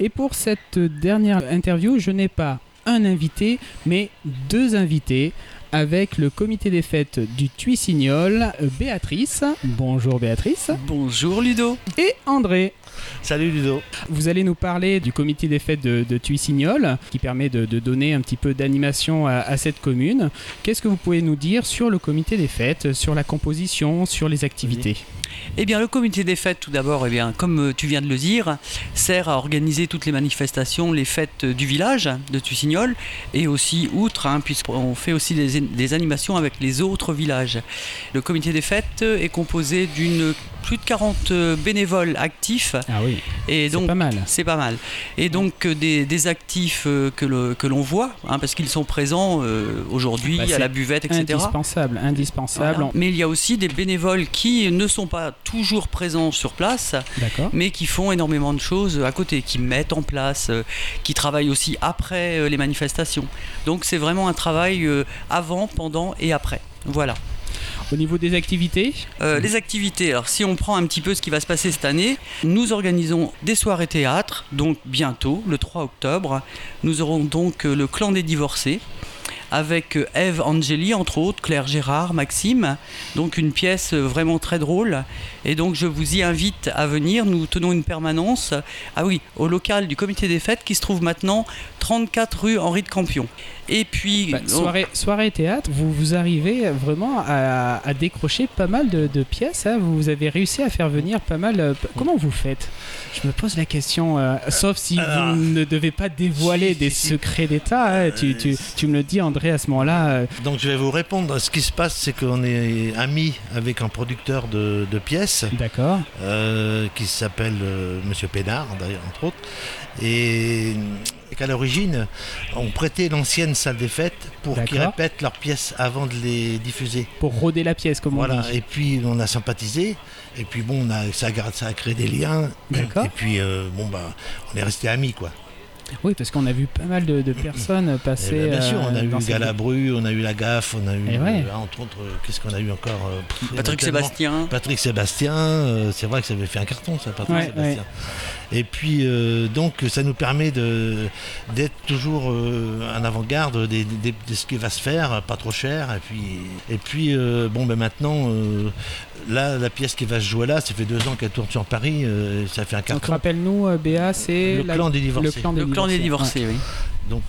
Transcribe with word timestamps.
Et 0.00 0.08
pour 0.08 0.34
cette 0.34 0.78
dernière 0.78 1.42
interview, 1.50 1.98
je 1.98 2.10
n'ai 2.10 2.28
pas 2.28 2.60
un 2.86 3.04
invité, 3.04 3.58
mais 3.86 4.10
deux 4.48 4.74
invités 4.74 5.32
avec 5.72 6.16
le 6.16 6.30
comité 6.30 6.70
des 6.70 6.82
fêtes 6.82 7.20
du 7.36 7.50
Tuissignol, 7.50 8.52
Béatrice. 8.78 9.44
Bonjour 9.64 10.18
Béatrice. 10.18 10.70
Bonjour 10.86 11.42
Ludo. 11.42 11.76
Et 11.98 12.14
André. 12.26 12.72
Salut 13.22 13.50
Ludo. 13.50 13.82
Vous 14.08 14.28
allez 14.28 14.44
nous 14.44 14.54
parler 14.54 15.00
du 15.00 15.12
comité 15.12 15.48
des 15.48 15.58
fêtes 15.58 15.82
de, 15.82 16.04
de 16.08 16.18
Tuissignol, 16.18 16.98
qui 17.10 17.18
permet 17.18 17.48
de, 17.48 17.66
donner 17.78 18.14
un 18.14 18.20
petit 18.20 18.36
peu 18.36 18.54
d'animation 18.54 19.26
à, 19.26 19.56
cette 19.56 19.80
commune. 19.80 20.30
Qu'est-ce 20.62 20.82
que 20.82 20.88
vous 20.88 20.96
pouvez 20.96 21.22
nous 21.22 21.36
dire 21.36 21.66
sur 21.66 21.90
le 21.90 21.98
comité 21.98 22.36
des 22.36 22.48
fêtes, 22.48 22.92
sur 22.92 23.14
la 23.14 23.24
composition, 23.24 24.06
sur 24.06 24.28
les 24.28 24.44
activités? 24.44 24.96
Eh 25.56 25.66
bien, 25.66 25.80
le 25.80 25.86
comité 25.86 26.24
des 26.24 26.36
fêtes, 26.36 26.60
tout 26.60 26.70
d'abord, 26.70 27.06
eh 27.06 27.10
bien, 27.10 27.32
comme 27.36 27.68
euh, 27.68 27.72
tu 27.76 27.86
viens 27.86 28.00
de 28.00 28.08
le 28.08 28.16
dire, 28.16 28.58
sert 28.94 29.28
à 29.28 29.36
organiser 29.36 29.86
toutes 29.86 30.06
les 30.06 30.12
manifestations, 30.12 30.92
les 30.92 31.04
fêtes 31.04 31.44
du 31.44 31.66
village 31.66 32.08
de 32.32 32.38
Tussignol, 32.38 32.94
et 33.34 33.46
aussi 33.46 33.88
outre, 33.92 34.26
hein, 34.26 34.40
puisqu'on 34.40 34.94
fait 34.94 35.12
aussi 35.12 35.34
des, 35.34 35.60
des, 35.60 35.94
animations 35.94 36.36
avec 36.36 36.54
les 36.60 36.80
autres 36.80 37.12
villages. 37.12 37.60
Le 38.14 38.20
comité 38.20 38.52
des 38.52 38.60
fêtes 38.60 39.02
est 39.02 39.28
composé 39.28 39.86
d'une 39.86 40.34
plus 40.68 40.76
de 40.76 40.82
40 40.84 41.30
euh, 41.30 41.56
bénévoles 41.56 42.14
actifs. 42.18 42.76
Ah 42.88 43.00
oui. 43.04 43.18
Et 43.48 43.68
donc, 43.68 43.82
c'est 43.82 43.88
pas 43.88 43.94
mal. 43.94 44.22
C'est 44.26 44.44
pas 44.44 44.56
mal. 44.56 44.76
Et 45.16 45.28
donc 45.28 45.66
euh, 45.66 45.74
des, 45.74 46.26
actifs 46.26 46.84
euh, 46.86 47.10
que, 47.14 47.54
que 47.54 47.66
l'on 47.66 47.82
voit, 47.82 48.10
hein, 48.28 48.38
parce 48.38 48.54
qu'ils 48.54 48.68
sont 48.68 48.84
présents 48.84 49.42
aujourd'hui 49.90 50.38
bah, 50.38 50.54
à 50.54 50.58
la 50.58 50.68
buvette, 50.68 51.04
etc. 51.04 51.24
Indispensable, 51.30 52.00
indispensable. 52.02 52.86
Mais 52.94 53.08
il 53.08 53.16
y 53.16 53.22
a 53.22 53.28
aussi 53.28 53.58
des 53.58 53.68
bénévoles 53.68 54.26
qui 54.26 54.70
ne 54.70 54.86
sont 54.86 55.06
pas 55.06 55.32
toujours 55.44 55.88
présents 55.88 56.32
sur 56.32 56.52
place, 56.52 56.94
mais 57.52 57.70
qui 57.70 57.86
font 57.86 58.12
énormément 58.12 58.52
de 58.52 58.60
choses 58.60 59.02
à 59.04 59.12
côté, 59.12 59.42
qui 59.42 59.58
mettent 59.58 59.92
en 59.92 60.02
place, 60.02 60.50
qui 61.04 61.14
travaillent 61.14 61.50
aussi 61.50 61.76
après 61.80 62.48
les 62.48 62.56
manifestations. 62.56 63.26
Donc 63.66 63.84
c'est 63.84 63.98
vraiment 63.98 64.28
un 64.28 64.34
travail 64.34 64.88
avant, 65.30 65.66
pendant 65.66 66.14
et 66.20 66.32
après. 66.32 66.60
Voilà. 66.86 67.14
Au 67.92 67.96
niveau 67.96 68.18
des 68.18 68.34
activités 68.34 68.94
euh, 69.20 69.40
Les 69.40 69.56
activités, 69.56 70.10
alors 70.10 70.28
si 70.28 70.44
on 70.44 70.56
prend 70.56 70.76
un 70.76 70.86
petit 70.86 71.00
peu 71.00 71.14
ce 71.14 71.22
qui 71.22 71.30
va 71.30 71.40
se 71.40 71.46
passer 71.46 71.72
cette 71.72 71.84
année, 71.84 72.18
nous 72.44 72.72
organisons 72.72 73.32
des 73.42 73.54
soirées 73.54 73.86
théâtre, 73.86 74.44
donc 74.52 74.78
bientôt, 74.84 75.42
le 75.46 75.58
3 75.58 75.84
octobre. 75.84 76.42
Nous 76.82 77.00
aurons 77.00 77.24
donc 77.24 77.64
euh, 77.64 77.74
le 77.74 77.86
clan 77.86 78.12
des 78.12 78.22
divorcés 78.22 78.80
avec 79.50 79.96
euh, 79.96 80.06
Eve 80.14 80.42
Angeli, 80.42 80.94
entre 80.94 81.18
autres, 81.18 81.42
Claire 81.42 81.66
Gérard, 81.66 82.14
Maxime. 82.14 82.76
Donc 83.16 83.38
une 83.38 83.52
pièce 83.52 83.94
vraiment 83.94 84.38
très 84.38 84.58
drôle. 84.58 85.04
Et 85.44 85.54
donc 85.54 85.74
je 85.74 85.86
vous 85.86 86.16
y 86.16 86.22
invite 86.22 86.70
à 86.74 86.86
venir. 86.86 87.24
Nous 87.24 87.46
tenons 87.46 87.72
une 87.72 87.84
permanence, 87.84 88.54
ah 88.96 89.06
oui, 89.06 89.20
au 89.36 89.48
local 89.48 89.88
du 89.88 89.96
comité 89.96 90.28
des 90.28 90.40
fêtes 90.40 90.60
qui 90.64 90.74
se 90.74 90.80
trouve 90.80 91.02
maintenant 91.02 91.46
34 91.80 92.40
rue 92.40 92.58
Henri 92.58 92.82
de 92.82 92.88
Campion. 92.88 93.26
Et 93.68 93.84
puis. 93.84 94.32
Bah, 94.32 94.40
soirée, 94.46 94.86
soirée 94.92 95.30
théâtre, 95.30 95.70
vous, 95.72 95.92
vous 95.92 96.14
arrivez 96.14 96.70
vraiment 96.70 97.22
à, 97.26 97.80
décrocher 97.98 98.46
pas 98.46 98.66
mal 98.66 98.88
de, 98.88 99.22
pièces. 99.22 99.66
Hein. 99.66 99.78
Vous 99.80 100.08
avez 100.08 100.28
réussi 100.28 100.62
à 100.62 100.70
faire 100.70 100.88
venir 100.88 101.20
pas 101.20 101.38
mal. 101.38 101.60
Euh, 101.60 101.74
comment 101.96 102.16
vous 102.16 102.30
faites? 102.30 102.68
Je 103.14 103.26
me 103.26 103.32
pose 103.32 103.56
la 103.56 103.64
question, 103.64 104.18
euh, 104.18 104.36
sauf 104.48 104.76
si 104.76 104.96
vous 104.96 105.36
ne 105.36 105.64
devez 105.64 105.90
pas 105.90 106.08
dévoiler 106.08 106.74
des 106.74 106.90
secrets 106.90 107.46
d'État. 107.46 107.86
Hein. 107.88 108.10
tu, 108.10 108.36
tu, 108.36 108.56
tu, 108.76 108.86
me 108.86 108.94
le 108.94 109.02
dis, 109.02 109.20
André, 109.20 109.50
à 109.50 109.58
ce 109.58 109.70
moment-là. 109.70 110.08
Euh. 110.08 110.26
Donc 110.44 110.58
je 110.58 110.68
vais 110.68 110.76
vous 110.76 110.90
répondre. 110.90 111.38
Ce 111.38 111.50
qui 111.50 111.60
se 111.60 111.72
passe, 111.72 111.96
c'est 111.96 112.12
qu'on 112.12 112.42
est 112.44 112.94
amis 112.96 113.34
avec 113.54 113.82
un 113.82 113.88
producteur 113.88 114.46
de, 114.48 114.86
pièces. 115.04 115.44
D'accord. 115.52 116.00
qui 116.94 117.06
s'appelle 117.06 117.54
Monsieur 118.04 118.28
Pénard, 118.28 118.66
d'ailleurs, 118.78 119.00
entre 119.08 119.24
autres. 119.24 119.36
Et 120.02 120.74
qu'à 121.36 121.46
l'origine, 121.46 122.06
on 122.56 122.70
prêtait 122.70 123.08
l'ancienne 123.08 123.54
salle 123.54 123.76
des 123.76 123.88
fêtes 123.88 124.30
pour 124.42 124.62
qu'ils 124.64 124.80
répètent 124.80 125.22
leurs 125.22 125.32
pièces 125.32 125.74
avant 125.78 126.06
de 126.06 126.14
les 126.22 126.58
diffuser. 126.58 127.06
Pour 127.20 127.34
roder 127.34 127.64
la 127.64 127.74
pièce, 127.74 128.00
comme 128.00 128.14
voilà. 128.14 128.36
on 128.36 128.40
dit. 128.40 128.58
Et 128.58 128.60
puis 128.60 129.00
on 129.04 129.18
a 129.20 129.26
sympathisé. 129.26 129.96
Et 130.36 130.44
puis 130.44 130.62
bon, 130.62 130.86
on 130.86 130.90
a, 130.90 131.12
ça, 131.12 131.28
a, 131.28 131.52
ça 131.52 131.66
a 131.66 131.72
créé 131.72 131.94
des 131.94 132.06
liens. 132.06 132.50
D'accord. 132.70 133.04
Et 133.04 133.08
puis 133.08 133.40
euh, 133.40 133.68
bon 133.76 133.86
bah, 133.86 134.14
on 134.52 134.58
est 134.58 134.62
resté 134.62 134.88
amis 134.88 135.12
quoi. 135.12 135.30
Oui, 136.04 136.12
parce 136.12 136.30
qu'on 136.30 136.44
a 136.44 136.52
vu 136.52 136.66
pas 136.66 136.84
mal 136.84 137.06
de, 137.06 137.32
personnes 137.32 137.98
passer. 137.98 138.34
Eh 138.34 138.40
ben, 138.42 138.50
bien 138.50 138.60
sûr, 138.60 138.76
on 138.78 138.94
a 138.94 138.98
euh, 138.98 139.04
eu 139.04 139.24
Galabru, 139.26 139.94
on 139.94 140.04
a 140.04 140.12
eu 140.12 140.20
La 140.20 140.34
Gaffe, 140.34 140.74
on 140.74 140.86
a 140.86 140.94
eu, 140.94 141.08
euh, 141.08 141.54
entre 141.54 141.80
autres, 141.80 141.96
qu'est-ce 142.22 142.40
qu'on 142.40 142.52
a 142.52 142.60
eu 142.60 142.70
encore 142.70 143.10
Patrick 143.56 143.80
Sébastien. 143.80 144.46
Patrick 144.50 144.78
Sébastien, 144.78 145.90
c'est 145.92 146.06
vrai 146.06 146.20
que 146.20 146.26
ça 146.26 146.34
avait 146.34 146.44
fait 146.44 146.58
un 146.58 146.66
carton, 146.66 146.98
ça, 146.98 147.10
Patrick 147.12 147.42
Sébastien. 147.42 147.84
Et 148.50 148.64
puis, 148.64 149.00
euh, 149.02 149.46
donc, 149.48 149.84
ça 149.88 150.02
nous 150.02 150.14
permet 150.14 150.50
d'être 150.50 151.74
toujours 151.86 152.30
euh, 152.30 152.80
en 152.98 153.04
avant-garde 153.04 153.66
de, 153.66 153.84
ce 154.32 154.46
qui 154.46 154.56
va 154.56 154.70
se 154.70 154.80
faire, 154.80 155.22
pas 155.22 155.36
trop 155.36 155.50
cher. 155.50 155.92
Et 155.94 156.00
puis, 156.00 156.22
et 156.70 156.78
puis 156.78 157.14
euh, 157.14 157.48
bon, 157.48 157.66
ben 157.66 157.76
maintenant, 157.76 158.30
là, 159.28 159.58
la 159.58 159.70
pièce 159.70 159.94
qui 159.94 160.06
va 160.06 160.18
se 160.20 160.24
jouer 160.24 160.46
là, 160.46 160.60
ça 160.60 160.74
fait 160.74 160.84
deux 160.84 161.06
ans 161.08 161.16
qu'elle 161.18 161.30
tourne 161.30 161.50
sur 161.50 161.64
Paris, 161.64 162.06
ça 162.50 162.64
fait 162.64 162.76
un 162.76 162.82
carton. 162.82 162.94
Donc, 162.94 163.06
rappelle-nous, 163.06 163.76
Béa, 163.78 164.12
c'est 164.12 164.62
le, 164.62 164.74
clan 164.74 164.90
des 164.90 165.00
divorcés. 165.00 165.42
Le 165.44 165.66
clan 165.66 165.86
des, 165.86 165.98
divorcés, 165.98 166.46
oui. 166.48 166.56
Donc 167.10 167.22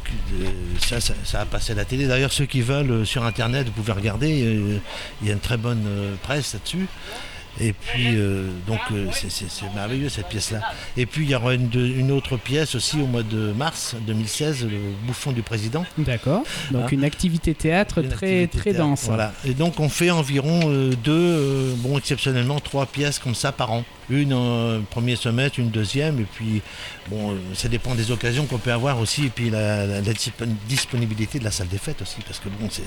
ça, 0.80 1.00
ça, 1.00 1.40
a 1.40 1.46
passé 1.46 1.72
à 1.72 1.76
la 1.76 1.86
télé. 1.86 2.06
D'ailleurs, 2.06 2.34
ceux 2.34 2.46
qui 2.46 2.62
veulent 2.62 3.06
sur 3.06 3.24
Internet, 3.24 3.68
vous 3.68 3.72
pouvez 3.72 3.94
regarder. 3.94 4.80
il 5.22 5.28
y 5.28 5.30
a 5.30 5.34
une 5.34 5.40
très 5.40 5.58
bonne 5.58 5.86
presse 6.22 6.54
là-dessus. 6.54 6.88
Et 7.60 7.74
puis, 7.74 8.16
euh, 8.16 8.48
donc, 8.68 8.80
euh, 8.92 9.08
c'est 9.12 9.74
merveilleux 9.76 10.10
cette 10.10 10.28
pièce-là. 10.28 10.62
Et 10.96 11.06
puis, 11.06 11.26
il 11.26 11.32
y 11.32 11.36
aura 11.36 11.54
une, 11.54 12.12
autre 12.12 12.38
pièce 12.38 12.76
aussi 12.76 13.02
au 13.02 13.06
mois 13.06 13.24
de 13.24 13.52
mars 13.52 13.96
2016, 14.08 14.66
Le 14.66 14.78
Bouffon 15.06 15.32
du 15.32 15.42
Président. 15.42 15.86
D'accord. 15.98 16.44
Donc, 16.72 16.86
hein 16.86 16.88
une 16.92 17.04
activité 17.04 17.54
théâtre 17.54 18.02
très, 18.02 18.48
très 18.48 18.74
dense. 18.74 19.06
Voilà. 19.06 19.34
Et 19.46 19.54
donc, 19.54 19.80
on 19.80 19.90
fait 19.90 20.12
environ 20.12 20.62
euh, 20.66 20.92
deux, 21.04 21.74
bon, 21.78 21.98
exceptionnellement, 21.98 22.60
trois 22.60 22.86
pièces 22.86 23.20
comme 23.20 23.36
ça 23.36 23.52
par 23.52 23.72
an. 23.72 23.84
Une 24.10 24.34
en 24.34 24.82
premier 24.90 25.16
semestre, 25.16 25.60
une 25.60 25.70
deuxième, 25.70 26.20
et 26.20 26.26
puis, 26.26 26.62
bon, 27.10 27.36
ça 27.54 27.68
dépend 27.68 27.96
des 27.96 28.12
occasions 28.12 28.46
qu'on 28.46 28.58
peut 28.58 28.72
avoir 28.72 29.00
aussi, 29.00 29.26
et 29.26 29.30
puis 29.30 29.50
la, 29.50 30.02
disponibilité 30.68 31.40
de 31.40 31.44
la 31.44 31.52
salle 31.52 31.68
des 31.68 31.78
fêtes 31.78 32.02
aussi, 32.02 32.18
parce 32.26 32.40
que 32.40 32.50
bon, 32.50 32.68
c'est. 32.70 32.84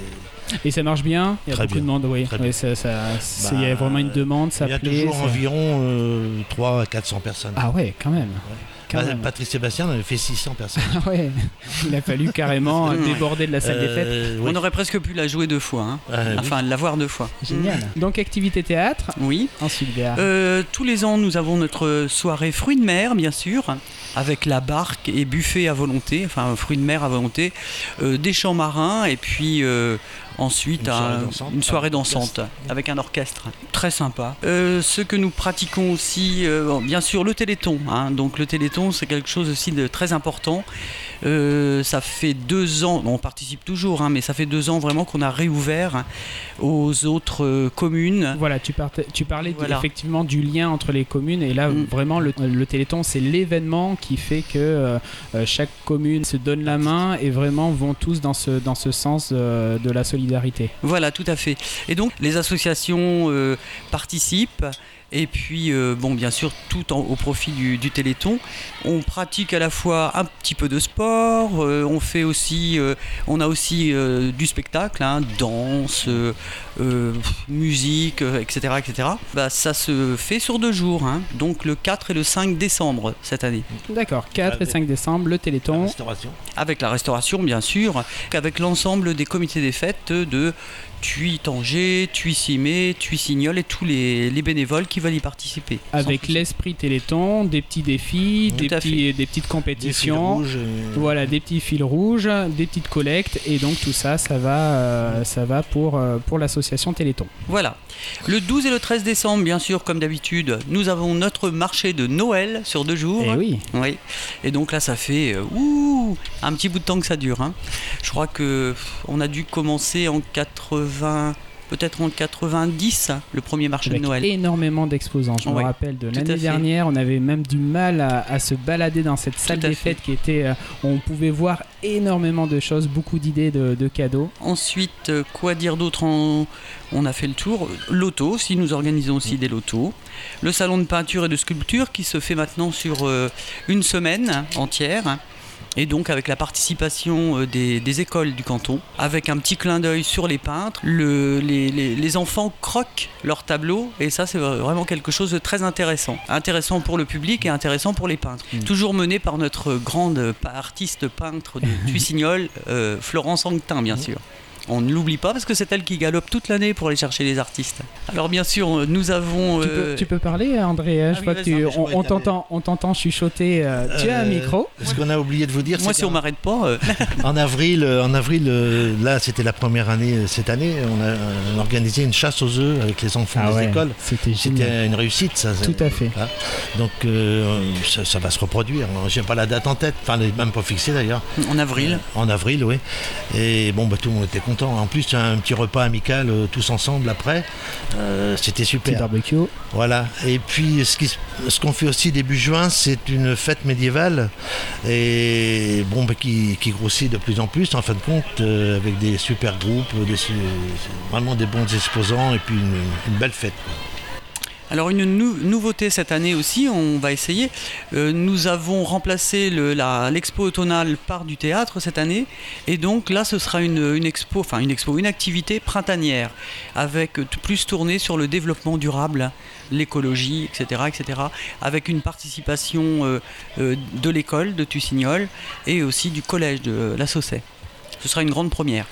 Et 0.65 0.71
ça 0.71 0.83
marche 0.83 1.03
bien? 1.03 1.39
Il 1.47 1.51
y 1.51 1.53
a 1.53 1.57
Très 1.57 1.67
beaucoup 1.67 1.81
de 1.81 1.87
monde, 1.87 2.05
oui. 2.07 2.27
ça, 2.53 3.53
il 3.53 3.61
y 3.61 3.67
a 3.67 3.75
vraiment 3.75 3.99
une 3.99 4.11
demande, 4.11 4.51
il 4.61 4.69
y 4.69 4.73
a 4.73 4.79
toujours 4.79 5.23
environ 5.23 6.45
3 6.51 6.71
euh, 6.71 6.83
à 6.83 6.87
400 6.87 7.21
personnes. 7.21 7.55
Ah 7.57 7.71
ouais, 7.71 7.95
quand 8.03 8.11
même. 8.11 8.31
Patrice 9.23 9.51
Sébastien 9.51 9.87
en 9.87 9.91
avait 9.91 10.03
fait 10.03 10.17
600 10.17 10.55
personnes. 10.55 10.83
Ah 10.95 11.01
ouais, 11.09 11.31
il 11.87 11.95
a 11.95 12.03
fallu 12.03 12.33
carrément 12.33 12.93
déborder 13.07 13.47
de 13.47 13.53
la 13.53 13.61
salle 13.61 13.81
des 13.81 13.89
fêtes. 13.89 14.07
Euh, 14.07 14.39
On 14.45 14.55
aurait 14.55 14.71
presque 14.71 14.99
pu 14.99 15.13
la 15.13 15.27
jouer 15.27 15.47
deux 15.47 15.59
fois, 15.59 15.83
hein. 15.83 15.99
enfin 16.39 16.63
la 16.63 16.77
voir 16.77 16.97
deux 16.97 17.09
fois. 17.09 17.29
Génial. 17.43 17.81
Donc 17.97 18.19
activité 18.19 18.63
théâtre. 18.63 19.11
Oui. 19.21 19.49
Ensuite, 19.61 19.91
euh, 19.99 20.63
tous 20.73 20.85
les 20.85 21.05
ans, 21.05 21.19
nous 21.19 21.37
avons 21.37 21.57
notre 21.57 22.07
soirée 22.09 22.53
fruits 22.53 22.77
de 22.77 22.85
mer, 22.85 23.15
bien 23.15 23.31
sûr, 23.31 23.77
avec 24.17 24.47
la 24.47 24.61
barque 24.61 25.09
et 25.09 25.25
buffet 25.25 25.69
à 25.69 25.73
volonté, 25.73 26.23
enfin 26.25 26.55
fruits 26.57 26.77
de 26.77 26.83
mer 26.83 27.05
à 27.05 27.09
volonté, 27.09 27.53
des 28.03 28.33
champs 28.33 28.55
marins 28.55 29.05
et 29.05 29.17
puis 29.17 29.65
Ensuite, 30.39 30.89
une 31.53 31.63
soirée 31.63 31.91
dansante, 31.91 32.41
avec 32.69 32.89
un 32.89 32.99
orchestre 32.99 33.49
très 33.71 33.91
sympa. 33.91 34.37
Euh, 34.45 34.81
ce 34.81 35.01
que 35.01 35.17
nous 35.17 35.31
pratiquons 35.31 35.93
aussi, 35.93 36.47
euh, 36.47 36.81
bien 36.81 37.01
sûr, 37.01 37.25
le 37.25 37.35
téléthon. 37.35 37.79
Hein. 37.89 38.11
donc 38.11 38.39
le 38.39 38.47
téléthon, 38.47 38.82
c'est 38.91 39.07
quelque 39.07 39.29
chose 39.29 39.49
aussi 39.51 39.73
de 39.73 39.87
très 39.87 40.13
important. 40.13 40.65
Euh, 41.25 41.85
ça 41.85 42.01
fait 42.01 42.35
deux 42.35 42.85
ans, 42.85 43.03
on 43.05 43.19
participe 43.19 43.65
toujours, 43.65 44.03
hein, 44.03 44.11
mais 44.11 44.21
ça 44.21 44.35
fait 44.35 44.47
deux 44.47 44.71
ans 44.71 44.79
vraiment 44.79 45.05
qu'on 45.05 45.23
a 45.23 45.31
réouvert 45.31 46.05
aux 46.61 47.07
autres 47.07 47.71
communes. 47.77 48.35
Voilà, 48.39 48.59
tu, 48.59 48.75
tu 49.13 49.25
parlais 49.25 49.55
effectivement 49.69 50.25
du 50.25 50.43
lien 50.43 50.69
entre 50.69 50.91
les 50.91 51.05
communes, 51.05 51.43
et 51.43 51.55
là 51.55 51.69
mm. 51.69 51.85
vraiment 51.85 52.19
le, 52.19 52.33
Téléthon, 52.67 53.03
c'est 53.03 53.21
l'événement 53.21 53.97
qui 53.97 54.17
fait 54.17 54.43
que 54.43 54.99
chaque 55.45 55.71
commune 55.85 56.25
se 56.25 56.37
donne 56.37 56.65
la 56.65 56.79
main 56.79 57.17
et 57.21 57.31
vraiment 57.31 57.71
vont 57.71 57.95
tous 57.95 58.21
dans 58.21 58.35
ce, 58.35 58.51
dans 58.51 58.75
ce 58.75 58.91
sens 58.91 59.33
de 59.33 59.91
la 59.91 60.05
solidarité 60.05 60.71
voilà, 60.83 61.11
tout 61.11 61.25
à 61.27 61.37
fait. 61.37 61.57
Et 61.89 61.95
donc, 61.95 62.13
les 62.21 62.37
associations 62.37 63.31
euh, 63.31 63.57
participent. 63.91 64.67
Et 65.13 65.27
puis, 65.27 65.73
euh, 65.73 65.95
bon, 65.95 66.15
bien 66.15 66.31
sûr, 66.31 66.53
tout 66.69 66.93
au 66.93 67.17
profit 67.17 67.51
du, 67.51 67.79
Téléthon. 67.91 68.39
On 68.85 69.03
pratique 69.03 69.53
à 69.53 69.59
la 69.59 69.69
fois 69.69 70.13
un 70.19 70.25
petit 70.25 70.55
peu 70.55 70.69
de 70.69 70.79
sport, 70.79 71.63
euh, 71.63 71.85
on 71.85 72.01
fait 72.01 72.23
aussi, 72.23 72.79
on 73.27 73.41
a 73.41 73.47
aussi 73.47 73.93
du 74.37 74.47
spectacle, 74.47 75.03
hein, 75.03 75.21
danse, 75.39 76.09
musique, 77.49 78.23
etc., 78.23 78.75
etc. 78.79 79.09
Bah, 79.35 79.51
ça 79.51 79.75
se 79.75 80.17
fait 80.17 80.39
sur 80.39 80.59
deux 80.59 80.73
jours, 80.73 81.05
hein. 81.05 81.21
donc 81.35 81.65
le 81.65 81.75
4 81.75 82.13
et 82.13 82.15
le 82.15 82.23
5 82.23 82.57
décembre 82.57 83.15
cette 83.23 83.45
année. 83.45 83.63
D'accord, 83.91 84.27
4 84.33 84.63
et 84.63 84.65
5 84.67 84.87
décembre, 84.87 85.29
le 85.29 85.39
Téléthon. 85.39 85.87
Avec 86.57 86.81
la 86.81 86.91
restauration, 86.91 87.43
bien 87.43 87.61
sûr, 87.61 88.05
avec 88.33 88.59
l'ensemble 88.59 89.15
des 89.15 89.27
comités 89.27 89.61
des 89.61 89.73
fêtes 89.73 90.13
de 90.13 90.55
Tuy 91.03 91.41
Tanger, 91.41 92.09
Tuy 92.13 92.33
Cimé, 92.33 92.95
Tuy 92.99 93.19
Signol 93.19 93.59
et 93.59 93.65
tous 93.65 93.85
les, 93.85 94.31
bénévoles 94.43 94.87
qui 94.87 95.01
veulent 95.01 95.15
y 95.15 95.21
participer. 95.21 95.79
Avec 95.93 96.29
l'esprit 96.29 96.75
Téléthon, 96.75 97.45
des 97.45 97.61
petits 97.61 97.83
défis, 97.83 98.53
des, 98.53 98.69
des, 98.69 99.27
petites 99.27 99.49
compétitions, 99.49 100.43
voilà, 100.95 101.27
des 101.27 101.41
petits 101.41 101.61
fils 101.61 101.83
rouges, 101.83 102.29
des 102.57 102.67
petites 102.67 102.89
collectes 102.89 103.41
et 103.47 103.59
donc 103.59 103.79
tout 103.81 103.93
ça, 103.93 104.17
ça 104.17 104.39
va, 104.39 104.59
euh, 104.59 105.25
ça 105.25 105.45
va 105.45 105.63
pour, 105.63 105.97
euh, 105.97 106.19
pour 106.19 106.39
l'association 106.39 106.93
Téléthon. 106.93 107.27
Voilà. 107.49 107.77
Le 108.27 108.41
12 108.41 108.67
et 108.67 108.71
le 108.71 108.79
13 108.79 109.03
décembre, 109.03 109.45
bien 109.45 109.59
sûr, 109.59 109.85
comme 109.85 109.99
d'habitude, 109.99 110.59
nous 110.69 110.89
avons 110.89 111.15
notre 111.15 111.51
marché 111.51 111.93
de 111.93 112.07
Noël 112.07 112.63
sur 112.65 112.85
deux 112.85 112.97
jours. 112.97 113.25
Et 113.25 113.31
eh 113.33 113.37
oui. 113.37 113.59
oui. 113.75 113.97
Et 114.45 114.51
donc 114.53 114.73
là, 114.73 114.81
ça 114.81 114.97
fait 114.97 115.35
euh, 115.35 115.43
ouh, 115.55 116.17
un 116.43 116.53
petit 116.55 116.69
bout 116.69 116.79
de 116.79 116.85
temps 116.85 117.01
que 117.01 117.07
ça 117.07 117.17
dure. 117.17 117.41
Hein. 117.41 117.55
Je 118.03 118.11
crois 118.11 118.27
que 118.27 118.75
on 119.09 119.21
a 119.21 119.29
dû 119.29 119.45
commencer 119.45 120.09
en 120.09 120.21
80 120.33 121.35
peut-être 121.73 122.03
en 122.03 122.11
90, 122.11 123.13
le 123.33 123.41
premier 123.41 123.71
marché 123.71 123.89
de 123.89 123.97
Noël. 123.97 124.23
Énormément 124.27 124.87
d'exposants. 124.87 125.39
Je 125.43 125.49
me 125.49 125.55
rappelle 125.63 125.97
de 125.97 126.09
l'année 126.09 126.37
dernière, 126.37 126.87
on 126.87 126.95
avait 126.95 127.19
même 127.19 127.47
du 127.47 127.57
mal 127.57 128.03
à, 128.03 128.39
se 128.39 128.55
balader 128.55 129.03
dans 129.03 129.17
cette 129.17 129.39
salle 129.39 129.59
des 129.59 129.75
fêtes 129.75 130.03
qui 130.03 130.13
était. 130.13 130.45
Euh, 130.45 130.55
on 130.85 130.99
pouvait 130.99 131.31
voir 131.31 131.63
énormément 131.83 132.47
de 132.47 132.61
choses, 132.61 132.89
beaucoup 132.89 133.19
d'idées, 133.19 133.51
de, 133.51 133.89
cadeaux. 133.89 134.31
Ensuite, 134.41 135.09
euh, 135.09 135.23
quoi 135.33 135.55
dire 135.55 135.79
d'autre 135.79 136.05
On 136.05 136.47
a 137.07 137.13
fait 137.15 137.27
le 137.27 137.35
tour. 137.35 137.71
L'auto, 137.91 138.37
si 138.37 138.57
nous 138.57 138.75
organisons 138.75 139.17
aussi 139.17 139.37
des 139.39 139.49
lotos. 139.49 139.95
Le 140.43 140.53
salon 140.53 140.77
de 140.77 140.85
peinture 140.85 141.25
et 141.25 141.29
de 141.29 141.37
sculpture 141.37 141.91
qui 141.91 142.05
se 142.05 142.21
fait 142.21 142.35
maintenant 142.35 142.71
sur 142.71 143.07
euh, 143.07 143.31
une 143.69 143.83
semaine 143.83 144.45
entière 144.57 145.19
et 145.77 145.87
donc 145.87 146.11
avec 146.11 146.29
la 146.29 146.37
participation 146.37 147.41
euh, 147.41 147.47
des, 147.47 148.01
écoles 148.01 148.35
du 148.35 148.43
canton, 148.43 148.81
avec 148.99 149.29
un 149.29 149.39
petit 149.39 149.57
clin 149.57 149.81
d'œil 149.81 150.05
sur 150.05 150.27
les 150.29 150.39
peintres, 150.39 150.81
les, 150.85 152.17
enfants 152.17 152.53
croquent 152.61 153.09
leurs 153.25 153.43
tableaux 153.43 153.91
et 153.99 154.11
ça 154.11 154.27
c'est 154.27 154.39
vraiment 154.39 154.85
quelque 154.85 155.11
chose 155.11 155.31
de 155.31 155.39
très 155.39 155.63
intéressant. 155.63 156.19
Intéressant 156.29 156.81
pour 156.81 156.99
le 156.99 157.07
public 157.07 157.47
et 157.47 157.49
intéressant 157.49 157.95
pour 157.95 158.07
les 158.07 158.19
peintres. 158.19 158.45
Mm. 158.53 158.59
Toujours 158.61 158.93
mené 158.93 159.19
par 159.19 159.39
notre 159.39 159.77
grande 159.77 160.35
artiste 160.45 161.09
peintre 161.09 161.59
de 161.61 161.67
Tuissignol, 161.87 162.49
euh, 162.69 162.99
Florence 163.01 163.47
Anquetin 163.47 163.81
bien 163.81 163.97
mm. 163.97 164.03
sûr. 164.03 164.19
On 164.69 164.81
ne 164.81 164.93
l'oublie 164.93 165.17
pas 165.17 165.33
parce 165.33 165.45
que 165.45 165.55
c'est 165.55 165.71
elle 165.73 165.83
qui 165.83 165.99
galope 165.99 166.31
toute 166.31 166.49
l'année 166.49 166.73
pour 166.73 166.89
aller 166.89 166.97
chercher 166.97 167.25
les 167.25 167.39
artistes. 167.39 167.81
Alors 168.09 168.29
bien 168.29 168.45
sûr, 168.45 168.87
nous 168.87 169.11
avons. 169.11 169.61
Tu, 169.97 170.07
peux, 170.07 170.17
euh, 170.17 170.19
parler, 170.19 170.59
André. 170.61 171.03
Hein, 171.03 171.15
je 171.15 171.21
que 171.21 171.79
on, 171.95 172.03
t'entend, 172.03 172.47
on 172.51 172.61
t'entend 172.61 172.95
chuchoter. 172.95 173.63
Euh, 173.65 173.87
tu 174.01 174.09
as 174.09 174.21
un 174.21 174.25
euh, 174.25 174.41
micro. 174.41 174.69
Ce 174.83 174.95
qu'on 174.95 175.11
a 175.11 175.19
oublié 175.19 175.47
de 175.47 175.53
vous 175.53 175.63
dire. 175.63 175.79
Moi, 175.83 175.93
si 175.93 176.05
on 176.05 176.11
m'arrête 176.11 176.37
pas. 176.37 176.79
en 177.25 177.37
avril, 177.37 177.85
en 177.85 178.15
avril, 178.15 178.51
là, 179.03 179.19
c'était 179.19 179.43
la 179.43 179.53
première 179.53 179.91
année 179.91 180.27
cette 180.27 180.49
année. 180.49 180.75
On 180.85 181.03
a, 181.03 181.61
organisé 181.61 182.05
une 182.05 182.13
chasse 182.13 182.41
aux 182.43 182.59
œufs 182.59 182.81
avec 182.83 183.03
les 183.03 183.17
enfants 183.17 183.41
ah 183.45 183.53
des 183.53 183.69
écoles. 183.69 183.91
C'était, 183.99 184.35
c'était 184.35 184.87
une 184.87 184.95
réussite, 184.95 185.37
ça. 185.37 185.53
Tout 185.55 185.77
à 185.81 185.91
fait. 185.91 186.11
Donc 186.79 186.91
ça, 187.85 188.19
va 188.19 188.31
se 188.31 188.39
reproduire. 188.39 188.87
J'ai 189.09 189.23
pas 189.23 189.35
la 189.35 189.47
date 189.47 189.67
en 189.67 189.75
tête. 189.75 189.95
Enfin, 190.03 190.19
même 190.19 190.53
pas 190.53 190.63
fixée 190.63 190.93
d'ailleurs. 190.93 191.23
En 191.51 191.59
avril. 191.59 191.99
en 192.15 192.29
avril, 192.29 192.65
oui. 192.65 192.79
Et 193.35 193.73
bon, 193.73 193.87
bah, 193.87 193.97
tout 194.01 194.09
le 194.09 194.17
monde 194.17 194.25
était 194.25 194.39
content 194.39 194.52
en 194.61 194.87
plus, 194.87 195.15
un 195.15 195.39
petit 195.39 195.55
repas 195.55 195.85
amical 195.85 196.29
euh, 196.29 196.47
tous 196.51 196.71
ensemble 196.71 197.09
après. 197.09 197.45
Euh, 197.97 198.37
c'était 198.37 198.65
super. 198.65 198.99
barbecue. 198.99 199.37
Voilà. 199.73 200.07
Et 200.27 200.39
puis, 200.39 200.85
ce 200.85 201.61
qu'on 201.61 201.73
fait 201.73 201.87
aussi 201.87 202.13
début 202.13 202.37
juin, 202.37 202.69
c'est 202.69 203.09
une 203.09 203.37
fête 203.37 203.65
médiévale 203.65 204.29
et 204.87 205.85
bon, 205.89 206.05
bah, 206.05 206.15
qui, 206.15 206.59
grossit 206.67 207.11
de 207.11 207.17
plus 207.17 207.41
en 207.41 207.47
plus 207.47 207.75
en 207.75 207.83
fin 207.83 207.95
de 207.95 208.01
compte, 208.01 208.41
euh, 208.41 208.77
avec 208.77 208.99
des 208.99 209.17
super 209.17 209.59
groupes, 209.59 209.87
vraiment 211.11 211.35
des 211.35 211.47
bons 211.47 211.73
exposants 211.75 212.35
et 212.35 212.39
puis 212.39 212.57
une, 212.57 213.19
belle 213.19 213.33
fête. 213.33 213.53
Alors 214.73 214.89
une 214.89 215.05
nouveauté 215.05 215.91
cette 215.91 216.13
année 216.13 216.35
aussi, 216.35 216.67
on 216.67 216.99
va 216.99 217.13
essayer. 217.13 217.51
Euh, 217.93 218.11
nous 218.11 218.47
avons 218.47 218.85
remplacé 218.85 219.51
l'expo 219.51 220.45
automnale 220.45 220.97
par 220.97 221.27
du 221.27 221.37
théâtre 221.37 221.79
cette 221.79 221.99
année, 221.99 222.25
et 222.67 222.79
donc 222.79 223.11
là 223.11 223.25
ce 223.25 223.39
sera 223.39 223.61
une, 223.61 224.03
expo, 224.07 224.41
enfin 224.41 224.61
une 224.61 224.71
expo, 224.71 224.97
une 224.97 225.05
activité 225.05 225.61
printanière 225.61 226.31
avec 226.75 227.21
plus 227.43 227.67
tournée 227.67 227.99
sur 227.99 228.17
le 228.17 228.29
développement 228.29 228.79
durable, 228.79 229.31
l'écologie, 229.71 230.45
etc., 230.45 230.85
etc., 230.89 231.21
avec 231.61 231.89
une 231.89 232.01
participation 232.01 233.05
euh, 233.05 233.21
euh, 233.59 233.77
de 234.03 234.09
l'école 234.09 234.55
de 234.55 234.65
Tussignol 234.65 235.29
et 235.67 235.83
aussi 235.83 236.09
du 236.09 236.23
collège 236.23 236.63
de 236.63 236.95
la 236.97 237.07
Saussay. 237.07 237.43
Ce 238.01 238.09
sera 238.09 238.23
une 238.23 238.31
grande 238.31 238.49
première. 238.49 238.87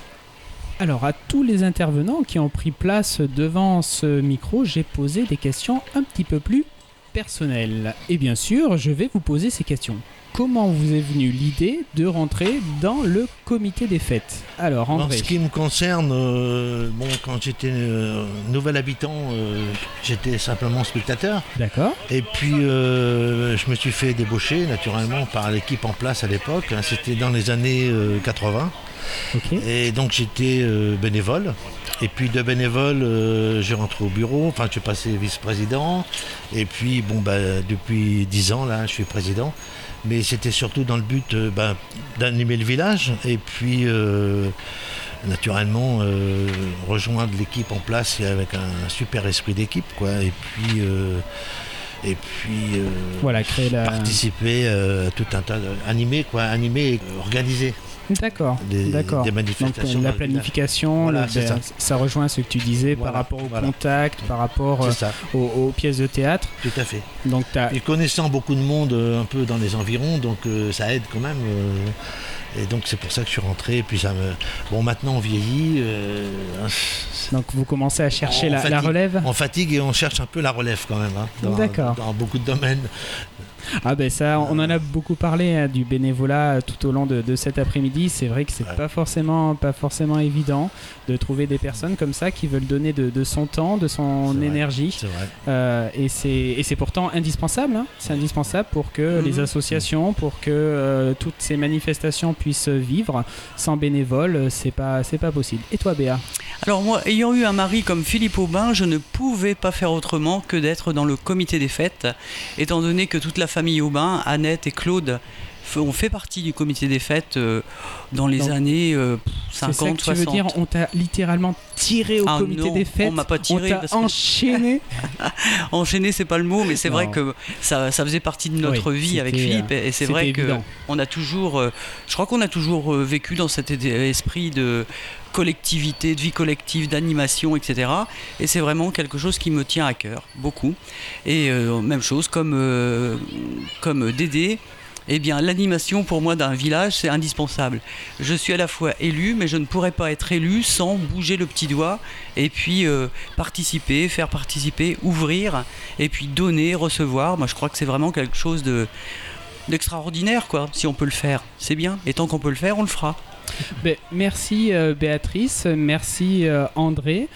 Alors 0.80 1.04
à 1.04 1.12
tous 1.12 1.42
les 1.42 1.62
intervenants 1.62 2.22
qui 2.22 2.38
ont 2.38 2.48
pris 2.48 2.70
place 2.70 3.20
devant 3.20 3.82
ce 3.82 4.22
micro, 4.22 4.64
j'ai 4.64 4.82
posé 4.82 5.24
des 5.24 5.36
questions 5.36 5.82
un 5.94 6.02
petit 6.02 6.24
peu 6.24 6.40
plus 6.40 6.64
personnelles. 7.12 7.94
Et 8.08 8.16
bien 8.16 8.34
sûr, 8.34 8.78
je 8.78 8.90
vais 8.90 9.10
vous 9.12 9.20
poser 9.20 9.50
ces 9.50 9.62
questions. 9.62 9.96
Comment 10.32 10.68
vous 10.68 10.94
est 10.94 11.00
venue 11.00 11.28
l'idée 11.28 11.80
de 11.96 12.06
rentrer 12.06 12.60
dans 12.80 13.02
le 13.02 13.28
comité 13.44 13.88
des 13.88 13.98
fêtes? 13.98 14.42
Alors, 14.58 14.88
En 14.88 15.10
ce 15.10 15.22
qui 15.22 15.38
me 15.38 15.48
concerne, 15.48 16.12
euh, 16.12 16.88
bon, 16.94 17.08
quand 17.22 17.42
j'étais 17.42 17.70
euh, 17.70 18.24
nouvel 18.48 18.78
habitant, 18.78 19.12
euh, 19.32 19.62
j'étais 20.02 20.38
simplement 20.38 20.82
spectateur. 20.84 21.42
D'accord. 21.58 21.92
Et 22.08 22.22
puis, 22.22 22.52
je 22.52 23.70
me 23.70 23.74
suis 23.74 23.92
fait 23.92 24.14
débaucher 24.14 24.64
naturellement 24.66 25.26
par 25.26 25.50
l'équipe 25.50 25.84
en 25.84 25.92
place 25.92 26.24
à 26.24 26.26
l'époque. 26.26 26.72
Hein. 26.72 26.80
C'était 26.80 27.16
dans 27.16 27.28
les 27.28 27.50
années 27.50 27.90
80. 28.24 28.70
Et 29.66 29.92
donc 29.92 30.12
j'étais 30.12 30.60
euh, 30.62 30.96
bénévole. 30.96 31.54
Et 32.02 32.08
puis 32.08 32.28
de 32.28 32.42
bénévole, 32.42 33.02
euh, 33.02 33.62
j'ai 33.62 33.74
rentré 33.74 34.04
au 34.04 34.08
bureau, 34.08 34.48
enfin 34.48 34.66
je 34.66 34.72
suis 34.72 34.80
passé 34.80 35.10
vice-président. 35.16 36.04
Et 36.54 36.64
puis 36.64 37.02
bon 37.02 37.20
bah 37.20 37.60
depuis 37.68 38.26
dix 38.26 38.52
ans 38.52 38.64
là, 38.64 38.86
je 38.86 38.92
suis 38.92 39.04
président. 39.04 39.52
Mais 40.04 40.22
c'était 40.22 40.50
surtout 40.50 40.84
dans 40.84 40.96
le 40.96 41.02
but 41.02 41.34
euh, 41.34 41.50
bah, 41.50 41.76
d'animer 42.18 42.56
le 42.56 42.64
village 42.64 43.12
et 43.24 43.36
puis 43.36 43.86
naturellement 45.26 46.00
rejoindre 46.88 47.32
l'équipe 47.38 47.70
en 47.72 47.78
place 47.78 48.20
avec 48.20 48.54
un, 48.54 48.88
super 48.88 49.26
esprit 49.26 49.52
d'équipe 49.52 49.84
quoi. 49.96 50.10
Et 50.22 50.32
puis 50.40 50.80
et 52.02 52.14
puis 52.14 52.80
voilà, 53.20 53.42
créer 53.42 53.68
la... 53.68 53.84
participer 53.84 54.66
à 54.66 55.10
tout 55.10 55.26
un 55.34 55.42
tas 55.42 55.58
d'animés 55.58 56.24
quoi, 56.30 56.44
animer 56.44 56.94
et 56.94 57.00
organiser. 57.18 57.74
D'accord. 58.20 58.58
D'accord. 58.70 59.24
Des 59.24 59.30
manifestations. 59.30 59.98
Donc, 59.98 60.04
la 60.04 60.12
planification, 60.12 61.12
ça. 61.78 61.96
rejoint 61.96 62.28
ce 62.28 62.40
que 62.40 62.48
tu 62.48 62.58
disais 62.58 62.96
par 62.96 63.12
rapport 63.12 63.42
au 63.42 63.48
contact, 63.48 64.20
par 64.22 64.38
rapport 64.38 64.84
euh, 64.84 65.38
aux, 65.38 65.72
pièces 65.76 65.98
de 65.98 66.06
théâtre. 66.06 66.48
Tout 66.62 66.72
à 66.76 66.84
fait. 66.84 67.02
Donc, 67.24 67.44
Et 67.72 67.80
connaissant 67.80 68.28
beaucoup 68.28 68.54
de 68.54 68.60
monde 68.60 68.92
euh, 68.92 69.20
un 69.20 69.24
peu 69.24 69.44
dans 69.44 69.58
les 69.58 69.74
environs, 69.74 70.18
donc 70.18 70.38
euh, 70.46 70.72
ça 70.72 70.92
aide 70.92 71.02
quand 71.12 71.20
même. 71.20 71.36
Et 72.58 72.66
donc 72.66 72.82
c'est 72.86 72.98
pour 72.98 73.12
ça 73.12 73.20
que 73.20 73.28
je 73.28 73.32
suis 73.32 73.40
rentré. 73.40 73.78
Et 73.78 73.82
puis 73.82 73.98
ça 73.98 74.12
me... 74.12 74.32
Bon, 74.72 74.82
maintenant 74.82 75.14
on 75.14 75.20
vieillit. 75.20 75.84
donc 77.30 77.44
vous 77.54 77.64
commencez 77.64 78.02
à 78.02 78.10
chercher 78.10 78.48
la, 78.48 78.80
relève? 78.80 79.22
On 79.24 79.32
fatigue 79.32 79.72
et 79.74 79.80
on 79.80 79.92
cherche 79.92 80.20
un 80.20 80.26
peu 80.26 80.40
la 80.40 80.50
relève 80.50 80.84
quand 80.88 80.96
même. 80.96 81.12
Hein, 81.16 81.50
D'accord. 81.56 81.94
Dans 81.94 82.12
beaucoup 82.12 82.38
de 82.38 82.44
domaines. 82.44 82.80
Ah 83.84 83.94
ben 83.94 84.10
ça, 84.10 84.40
on 84.40 84.58
en 84.58 84.70
a 84.70 84.78
beaucoup 84.78 85.14
parlé 85.14 85.54
hein, 85.54 85.68
du 85.68 85.84
bénévolat 85.84 86.62
tout 86.62 86.86
au 86.86 86.92
long 86.92 87.06
de, 87.06 87.36
cet 87.36 87.58
après-midi. 87.58 88.08
C'est 88.08 88.26
vrai 88.26 88.44
que 88.44 88.52
c'est 88.52 88.64
pas 88.76 88.88
forcément 88.88 89.54
pas 89.54 89.72
forcément 89.72 90.18
évident 90.18 90.70
de 91.08 91.16
trouver 91.16 91.46
des 91.46 91.58
personnes 91.58 91.96
comme 91.96 92.12
ça 92.12 92.30
qui 92.30 92.46
veulent 92.46 92.66
donner 92.66 92.92
de, 92.92 93.24
son 93.24 93.46
temps, 93.46 93.76
de 93.76 93.88
son 93.88 94.40
énergie. 94.42 94.98
Euh, 95.48 95.88
et 95.94 96.08
c'est 96.08 96.76
pourtant 96.76 97.10
indispensable. 97.12 97.76
Hein. 97.76 97.86
C'est 97.98 98.12
indispensable 98.12 98.68
pour 98.70 98.92
que 98.92 99.18
mhm. 99.18 99.24
les 99.24 99.40
associations, 99.40 100.12
pour 100.12 100.40
que 100.40 100.50
euh, 100.50 101.14
toutes 101.18 101.34
ces 101.38 101.56
manifestations 101.56 102.34
puissent 102.34 102.68
vivre. 102.68 103.24
Sans 103.56 103.76
bénévoles, 103.76 104.50
c'est 104.50 104.70
pas 104.70 105.02
c'est 105.02 105.18
pas 105.18 105.32
possible. 105.32 105.62
Et 105.72 105.78
toi, 105.78 105.94
Béa? 105.94 106.18
Alors 106.62 106.82
moi, 106.82 107.00
ayant 107.06 107.32
eu 107.34 107.44
un 107.44 107.52
mari 107.52 107.82
comme 107.82 108.04
Philippe 108.04 108.38
Aubin, 108.38 108.74
je 108.74 108.84
ne 108.84 108.98
pouvais 108.98 109.54
pas 109.54 109.72
faire 109.72 109.92
autrement 109.92 110.42
que 110.46 110.56
d'être 110.56 110.92
dans 110.92 111.04
le 111.04 111.16
comité 111.16 111.58
des 111.58 111.68
fêtes, 111.68 112.06
étant 112.58 112.80
donné 112.80 113.06
que 113.06 113.18
toute 113.18 113.38
la 113.38 113.46
famille 113.46 113.59
Aubin, 113.80 114.22
Annette 114.24 114.66
et 114.66 114.70
Claude, 114.70 115.20
ont 115.76 115.92
fait 115.92 116.10
partie 116.10 116.42
du 116.42 116.52
comité 116.52 116.88
des 116.88 116.98
fêtes 116.98 117.36
euh, 117.36 117.62
dans 118.12 118.26
les 118.26 118.50
années 118.50 118.94
50, 119.52 119.82
euh, 119.82 119.94
ça 119.98 120.12
que 120.12 120.18
Tu 120.18 120.24
veux 120.24 120.32
dire, 120.32 120.46
on 120.56 120.66
t'a 120.66 120.88
littéralement 120.94 121.54
tiré 121.76 122.20
au 122.20 122.24
ah 122.26 122.38
comité 122.38 122.70
des 122.70 122.84
fêtes 122.84 123.08
On 123.08 123.12
m'a 123.12 123.24
pas 123.24 123.38
tiré. 123.38 123.72
On 123.74 123.86
t'a 123.86 123.96
enchaîné. 123.96 124.80
enchaîné, 125.72 126.12
c'est 126.12 126.24
pas 126.24 126.38
le 126.38 126.44
mot, 126.44 126.64
mais 126.64 126.76
c'est 126.76 126.88
vrai 126.88 127.10
que 127.10 127.34
ça, 127.60 127.90
ça, 127.90 128.04
faisait 128.04 128.20
partie 128.20 128.50
de 128.50 128.58
notre 128.58 128.92
vie 128.92 129.20
avec 129.20 129.36
Philippe, 129.36 129.70
et 129.70 129.92
c'est 129.92 130.06
vrai 130.06 130.32
que 130.32 130.56
on 130.88 130.98
a 130.98 131.06
toujours, 131.06 131.58
euh, 131.58 131.72
je 132.06 132.14
crois 132.14 132.26
qu'on 132.26 132.40
a 132.40 132.48
toujours 132.48 132.92
vécu 132.94 133.34
dans 133.34 133.48
cet 133.48 133.70
esprit 133.70 134.50
de 134.50 134.84
collectivité, 135.32 136.16
de 136.16 136.20
vie 136.20 136.32
collective, 136.32 136.88
d'animation, 136.88 137.54
etc. 137.54 137.90
Et 138.40 138.46
c'est 138.46 138.60
vraiment 138.60 138.90
quelque 138.90 139.18
chose 139.18 139.38
qui 139.38 139.50
me 139.50 139.64
tient 139.64 139.86
à 139.86 139.94
cœur, 139.94 140.24
beaucoup. 140.36 140.74
Et 141.26 141.50
même 141.50 142.02
chose 142.02 142.26
comme, 142.26 143.18
comme 143.80 144.10
Dédé, 144.12 144.58
eh 145.10 145.18
bien 145.18 145.40
l'animation 145.40 146.04
pour 146.04 146.22
moi 146.22 146.36
d'un 146.36 146.54
village 146.54 146.96
c'est 146.96 147.08
indispensable. 147.08 147.80
Je 148.20 148.32
suis 148.32 148.52
à 148.52 148.56
la 148.56 148.68
fois 148.68 148.94
élu, 149.00 149.34
mais 149.34 149.48
je 149.48 149.56
ne 149.56 149.66
pourrais 149.66 149.90
pas 149.90 150.10
être 150.10 150.32
élu 150.32 150.62
sans 150.62 150.94
bouger 150.94 151.36
le 151.36 151.46
petit 151.46 151.66
doigt 151.66 151.98
et 152.36 152.48
puis 152.48 152.86
euh, 152.86 153.08
participer, 153.36 154.08
faire 154.08 154.28
participer, 154.28 154.96
ouvrir 155.02 155.64
et 155.98 156.08
puis 156.08 156.26
donner, 156.26 156.74
recevoir. 156.74 157.36
Moi 157.36 157.48
je 157.48 157.54
crois 157.54 157.68
que 157.68 157.76
c'est 157.76 157.84
vraiment 157.84 158.12
quelque 158.12 158.36
chose 158.36 158.62
de 158.62 158.86
d'extraordinaire 159.68 160.46
quoi. 160.46 160.68
Si 160.72 160.86
on 160.86 160.94
peut 160.94 161.04
le 161.04 161.10
faire, 161.10 161.42
c'est 161.58 161.76
bien. 161.76 161.98
Et 162.06 162.14
tant 162.14 162.26
qu'on 162.26 162.38
peut 162.38 162.48
le 162.48 162.54
faire, 162.54 162.78
on 162.78 162.82
le 162.82 162.88
fera. 162.88 163.16
Ben, 163.82 163.96
merci 164.12 164.72
euh, 164.72 164.94
Béatrice, 164.94 165.66
merci 165.66 166.46
euh, 166.46 166.66
André. 166.76 167.28